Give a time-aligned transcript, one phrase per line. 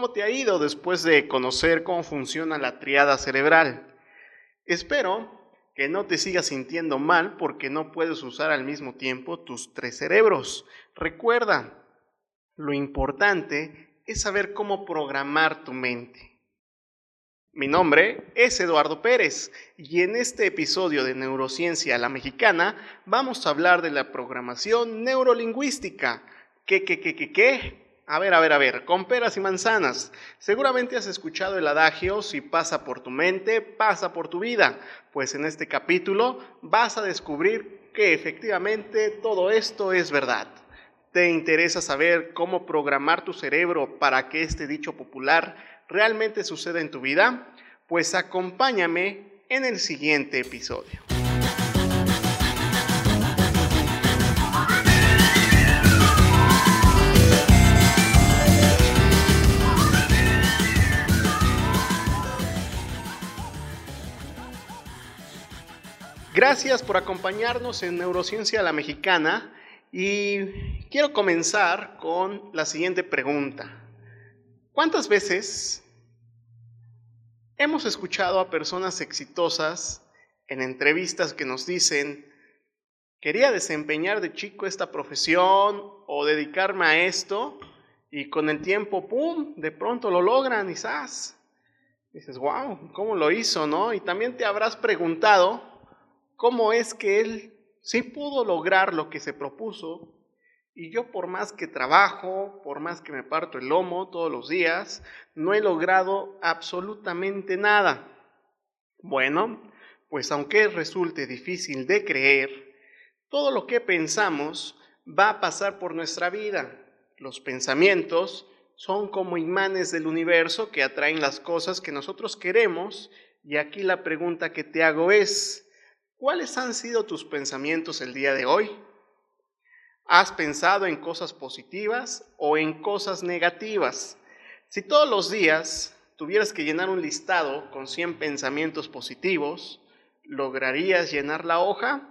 [0.00, 3.98] ¿Cómo te ha ido después de conocer cómo funciona la triada cerebral?
[4.64, 5.30] Espero
[5.74, 9.98] que no te sigas sintiendo mal porque no puedes usar al mismo tiempo tus tres
[9.98, 10.64] cerebros.
[10.94, 11.84] Recuerda,
[12.56, 16.40] lo importante es saber cómo programar tu mente.
[17.52, 23.46] Mi nombre es Eduardo Pérez y en este episodio de Neurociencia a la Mexicana vamos
[23.46, 26.24] a hablar de la programación neurolingüística.
[26.64, 27.89] ¿Qué, qué, qué, qué, qué?
[28.12, 30.10] A ver, a ver, a ver, con peras y manzanas.
[30.40, 34.80] Seguramente has escuchado el adagio, si pasa por tu mente, pasa por tu vida.
[35.12, 40.48] Pues en este capítulo vas a descubrir que efectivamente todo esto es verdad.
[41.12, 46.90] ¿Te interesa saber cómo programar tu cerebro para que este dicho popular realmente suceda en
[46.90, 47.46] tu vida?
[47.86, 51.00] Pues acompáñame en el siguiente episodio.
[66.32, 69.52] Gracias por acompañarnos en Neurociencia a la Mexicana
[69.90, 70.46] y
[70.88, 73.82] quiero comenzar con la siguiente pregunta.
[74.70, 75.82] ¿Cuántas veces
[77.56, 80.06] hemos escuchado a personas exitosas
[80.46, 82.32] en entrevistas que nos dicen,
[83.20, 87.58] quería desempeñar de chico esta profesión o dedicarme a esto
[88.08, 90.74] y con el tiempo, ¡pum!, de pronto lo logran y.
[92.12, 93.92] Dices, wow, ¿cómo lo hizo, no?
[93.92, 95.69] Y también te habrás preguntado
[96.40, 97.52] cómo es que él
[97.82, 100.10] sí pudo lograr lo que se propuso
[100.74, 104.48] y yo por más que trabajo, por más que me parto el lomo todos los
[104.48, 105.02] días,
[105.34, 108.08] no he logrado absolutamente nada.
[109.02, 109.70] Bueno,
[110.08, 112.74] pues aunque resulte difícil de creer,
[113.28, 116.74] todo lo que pensamos va a pasar por nuestra vida.
[117.18, 123.10] Los pensamientos son como imanes del universo que atraen las cosas que nosotros queremos
[123.44, 125.66] y aquí la pregunta que te hago es,
[126.20, 128.70] ¿cuáles han sido tus pensamientos el día de hoy?
[130.04, 134.18] ¿Has pensado en cosas positivas o en cosas negativas?
[134.68, 139.80] Si todos los días tuvieras que llenar un listado con 100 pensamientos positivos,
[140.22, 142.06] ¿lograrías llenar la hoja?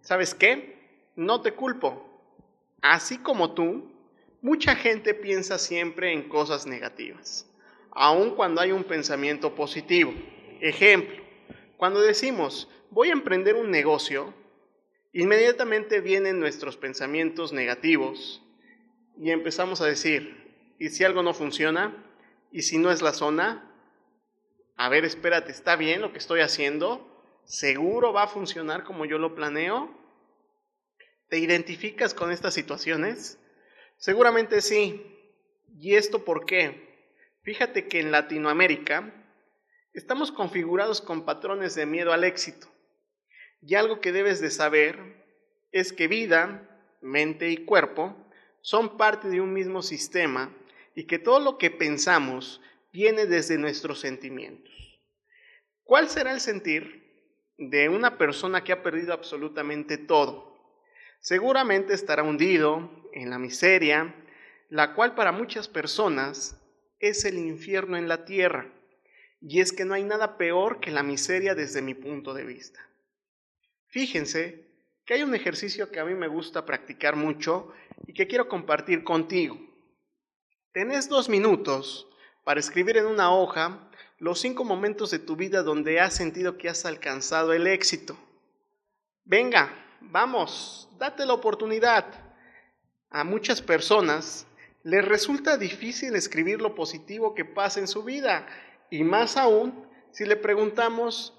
[0.00, 1.10] ¿Sabes qué?
[1.16, 2.04] No te culpo.
[2.82, 3.90] Así como tú,
[4.42, 7.50] mucha gente piensa siempre en cosas negativas,
[7.90, 10.14] aun cuando hay un pensamiento positivo.
[10.60, 11.26] Ejemplo,
[11.76, 14.34] cuando decimos, voy a emprender un negocio,
[15.16, 18.42] Inmediatamente vienen nuestros pensamientos negativos
[19.16, 22.04] y empezamos a decir, ¿y si algo no funciona?
[22.52, 23.74] ¿Y si no es la zona?
[24.76, 27.24] A ver, espérate, ¿está bien lo que estoy haciendo?
[27.46, 29.88] ¿Seguro va a funcionar como yo lo planeo?
[31.30, 33.38] ¿Te identificas con estas situaciones?
[33.96, 35.16] Seguramente sí.
[35.78, 37.08] ¿Y esto por qué?
[37.40, 39.14] Fíjate que en Latinoamérica
[39.94, 42.68] estamos configurados con patrones de miedo al éxito.
[43.66, 44.96] Y algo que debes de saber
[45.72, 46.62] es que vida,
[47.00, 48.16] mente y cuerpo
[48.60, 50.54] son parte de un mismo sistema
[50.94, 52.60] y que todo lo que pensamos
[52.92, 54.72] viene desde nuestros sentimientos.
[55.82, 60.56] ¿Cuál será el sentir de una persona que ha perdido absolutamente todo?
[61.18, 64.14] Seguramente estará hundido en la miseria,
[64.68, 66.56] la cual para muchas personas
[67.00, 68.72] es el infierno en la tierra.
[69.40, 72.86] Y es que no hay nada peor que la miseria desde mi punto de vista.
[73.96, 74.68] Fíjense
[75.06, 77.72] que hay un ejercicio que a mí me gusta practicar mucho
[78.06, 79.58] y que quiero compartir contigo.
[80.70, 82.06] Tenés dos minutos
[82.44, 86.68] para escribir en una hoja los cinco momentos de tu vida donde has sentido que
[86.68, 88.18] has alcanzado el éxito.
[89.24, 92.04] Venga, vamos, date la oportunidad.
[93.08, 94.46] A muchas personas
[94.82, 98.46] les resulta difícil escribir lo positivo que pasa en su vida
[98.90, 101.32] y más aún si le preguntamos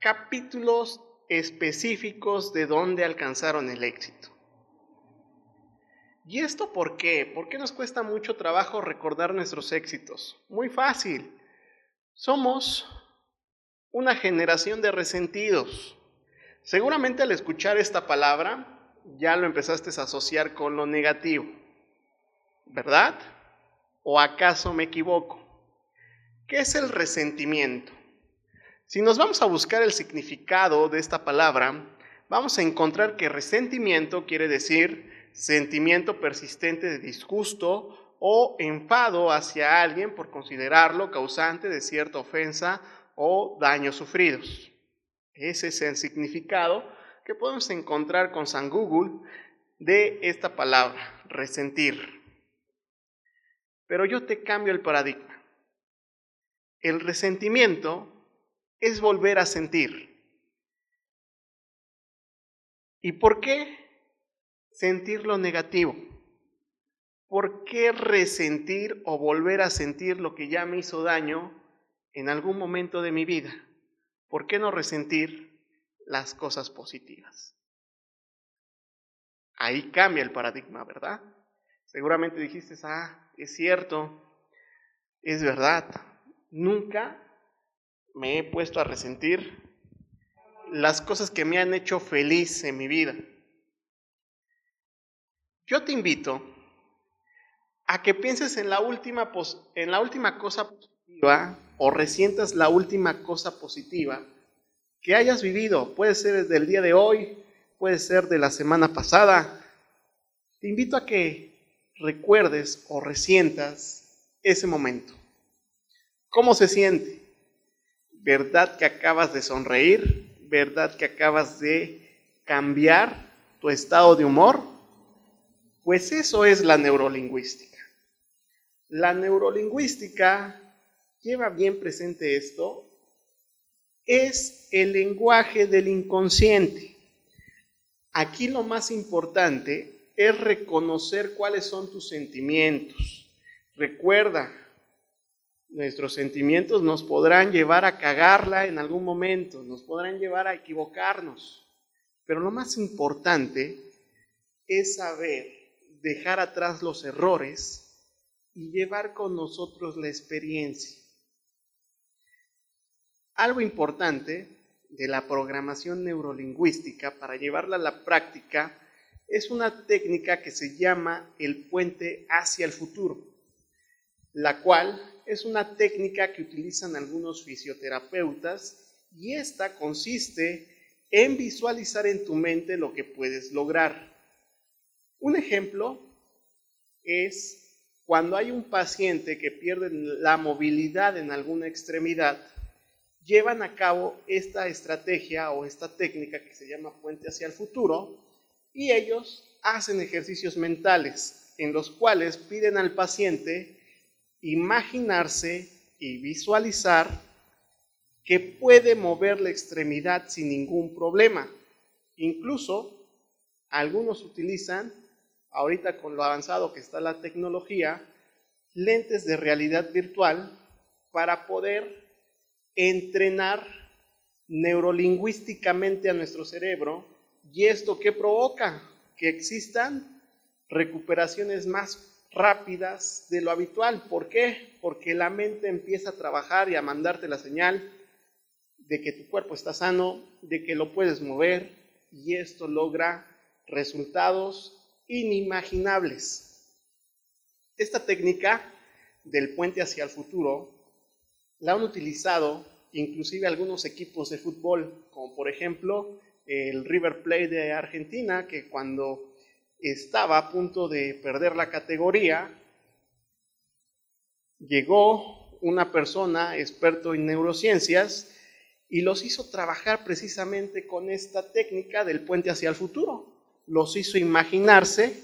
[0.00, 4.28] capítulos específicos de dónde alcanzaron el éxito.
[6.26, 7.24] ¿Y esto por qué?
[7.24, 10.38] ¿Por qué nos cuesta mucho trabajo recordar nuestros éxitos?
[10.48, 11.32] Muy fácil.
[12.12, 12.86] Somos
[13.92, 15.96] una generación de resentidos.
[16.62, 18.78] Seguramente al escuchar esta palabra
[19.16, 21.46] ya lo empezaste a asociar con lo negativo.
[22.66, 23.18] ¿Verdad?
[24.02, 25.42] ¿O acaso me equivoco?
[26.46, 27.92] ¿Qué es el resentimiento?
[28.88, 31.84] Si nos vamos a buscar el significado de esta palabra,
[32.30, 40.14] vamos a encontrar que resentimiento quiere decir sentimiento persistente de disgusto o enfado hacia alguien
[40.14, 42.80] por considerarlo causante de cierta ofensa
[43.14, 44.72] o daños sufridos.
[45.34, 46.82] Ese es el significado
[47.26, 49.20] que podemos encontrar con San Google
[49.78, 52.22] de esta palabra, resentir.
[53.86, 55.44] Pero yo te cambio el paradigma.
[56.80, 58.14] El resentimiento
[58.80, 60.08] es volver a sentir.
[63.00, 63.76] ¿Y por qué
[64.72, 65.96] sentir lo negativo?
[67.28, 71.52] ¿Por qué resentir o volver a sentir lo que ya me hizo daño
[72.12, 73.52] en algún momento de mi vida?
[74.28, 75.60] ¿Por qué no resentir
[76.06, 77.54] las cosas positivas?
[79.54, 81.20] Ahí cambia el paradigma, ¿verdad?
[81.84, 84.22] Seguramente dijiste, ah, es cierto,
[85.22, 85.90] es verdad.
[86.50, 87.27] Nunca
[88.18, 89.62] me he puesto a resentir
[90.72, 93.14] las cosas que me han hecho feliz en mi vida.
[95.66, 96.42] Yo te invito
[97.86, 99.32] a que pienses en la última,
[99.74, 104.20] en la última cosa positiva o resientas la última cosa positiva
[105.00, 105.94] que hayas vivido.
[105.94, 107.38] Puede ser del día de hoy,
[107.78, 109.64] puede ser de la semana pasada.
[110.60, 111.56] Te invito a que
[111.96, 115.14] recuerdes o resientas ese momento.
[116.30, 117.27] ¿Cómo se siente?
[118.22, 120.36] ¿Verdad que acabas de sonreír?
[120.42, 122.08] ¿Verdad que acabas de
[122.44, 123.14] cambiar
[123.60, 124.62] tu estado de humor?
[125.84, 127.78] Pues eso es la neurolingüística.
[128.88, 130.60] La neurolingüística
[131.22, 132.90] lleva bien presente esto.
[134.04, 136.96] Es el lenguaje del inconsciente.
[138.12, 143.30] Aquí lo más importante es reconocer cuáles son tus sentimientos.
[143.76, 144.50] Recuerda,
[145.68, 151.68] Nuestros sentimientos nos podrán llevar a cagarla en algún momento, nos podrán llevar a equivocarnos.
[152.24, 153.78] Pero lo más importante
[154.66, 155.46] es saber
[156.02, 157.88] dejar atrás los errores
[158.54, 160.96] y llevar con nosotros la experiencia.
[163.34, 168.78] Algo importante de la programación neurolingüística para llevarla a la práctica
[169.28, 173.18] es una técnica que se llama el puente hacia el futuro,
[174.32, 180.66] la cual es una técnica que utilizan algunos fisioterapeutas y esta consiste
[181.10, 184.16] en visualizar en tu mente lo que puedes lograr.
[185.20, 186.00] Un ejemplo
[187.02, 192.40] es cuando hay un paciente que pierde la movilidad en alguna extremidad,
[193.22, 198.18] llevan a cabo esta estrategia o esta técnica que se llama puente hacia el futuro
[198.72, 203.77] y ellos hacen ejercicios mentales en los cuales piden al paciente
[204.40, 205.68] imaginarse
[205.98, 207.08] y visualizar
[208.24, 211.48] que puede mover la extremidad sin ningún problema.
[212.16, 212.94] Incluso
[213.70, 214.92] algunos utilizan,
[215.50, 218.02] ahorita con lo avanzado que está la tecnología,
[218.74, 220.56] lentes de realidad virtual
[221.10, 222.06] para poder
[222.76, 223.66] entrenar
[224.46, 227.04] neurolingüísticamente a nuestro cerebro
[227.52, 228.82] y esto que provoca
[229.16, 230.22] que existan
[230.68, 234.02] recuperaciones más rápidas de lo habitual.
[234.08, 234.76] ¿Por qué?
[234.80, 237.92] Porque la mente empieza a trabajar y a mandarte la señal
[238.76, 241.70] de que tu cuerpo está sano, de que lo puedes mover
[242.10, 243.26] y esto logra
[243.66, 244.74] resultados
[245.06, 246.48] inimaginables.
[247.76, 248.72] Esta técnica
[249.24, 250.70] del puente hacia el futuro
[251.60, 257.72] la han utilizado inclusive algunos equipos de fútbol, como por ejemplo el River Plate de
[257.72, 259.34] Argentina, que cuando
[259.80, 262.50] estaba a punto de perder la categoría,
[264.58, 268.34] llegó una persona experto en neurociencias
[268.88, 273.26] y los hizo trabajar precisamente con esta técnica del puente hacia el futuro.
[273.66, 275.22] Los hizo imaginarse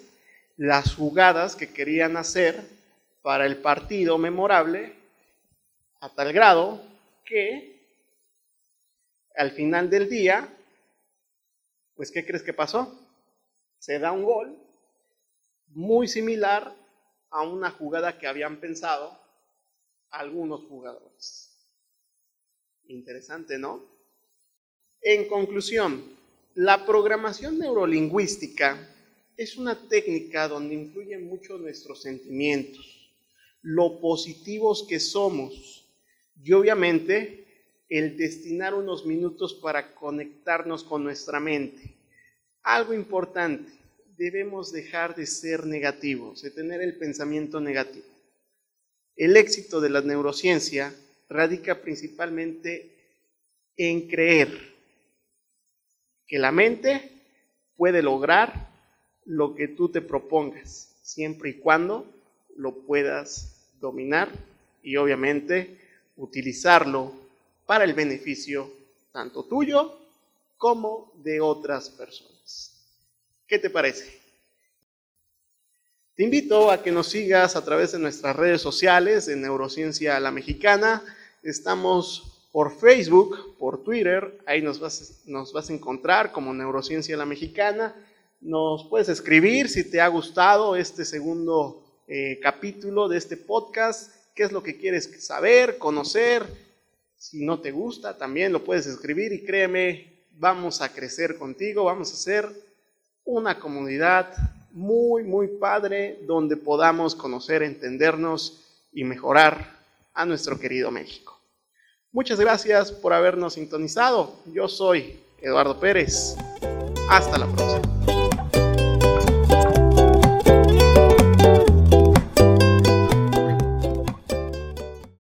[0.56, 2.60] las jugadas que querían hacer
[3.22, 4.92] para el partido memorable
[6.00, 6.82] a tal grado
[7.24, 7.74] que
[9.34, 10.48] al final del día,
[11.96, 13.03] pues ¿qué crees que pasó?
[13.84, 14.58] Se da un gol
[15.74, 16.74] muy similar
[17.28, 19.14] a una jugada que habían pensado
[20.08, 21.54] algunos jugadores.
[22.86, 23.84] Interesante, ¿no?
[25.02, 26.02] En conclusión,
[26.54, 28.88] la programación neurolingüística
[29.36, 33.12] es una técnica donde influyen mucho nuestros sentimientos,
[33.60, 35.84] lo positivos que somos
[36.42, 41.93] y obviamente el destinar unos minutos para conectarnos con nuestra mente.
[42.64, 43.70] Algo importante,
[44.16, 48.06] debemos dejar de ser negativos, de tener el pensamiento negativo.
[49.16, 50.94] El éxito de la neurociencia
[51.28, 52.90] radica principalmente
[53.76, 54.48] en creer
[56.26, 57.10] que la mente
[57.76, 58.72] puede lograr
[59.26, 62.10] lo que tú te propongas, siempre y cuando
[62.56, 64.30] lo puedas dominar
[64.82, 65.78] y obviamente
[66.16, 67.12] utilizarlo
[67.66, 68.70] para el beneficio
[69.12, 69.98] tanto tuyo
[70.56, 72.33] como de otras personas.
[73.46, 74.22] ¿Qué te parece?
[76.14, 80.30] Te invito a que nos sigas a través de nuestras redes sociales de Neurociencia La
[80.30, 81.02] Mexicana.
[81.42, 87.26] Estamos por Facebook, por Twitter, ahí nos vas, nos vas a encontrar como Neurociencia La
[87.26, 87.94] Mexicana.
[88.40, 94.44] Nos puedes escribir si te ha gustado este segundo eh, capítulo de este podcast, qué
[94.44, 96.46] es lo que quieres saber, conocer.
[97.18, 102.10] Si no te gusta, también lo puedes escribir y créeme, vamos a crecer contigo, vamos
[102.10, 102.64] a ser
[103.24, 104.34] una comunidad
[104.72, 108.60] muy, muy padre donde podamos conocer, entendernos
[108.92, 109.72] y mejorar
[110.12, 111.40] a nuestro querido México.
[112.12, 114.36] Muchas gracias por habernos sintonizado.
[114.46, 116.36] Yo soy Eduardo Pérez.
[117.08, 118.23] Hasta la próxima.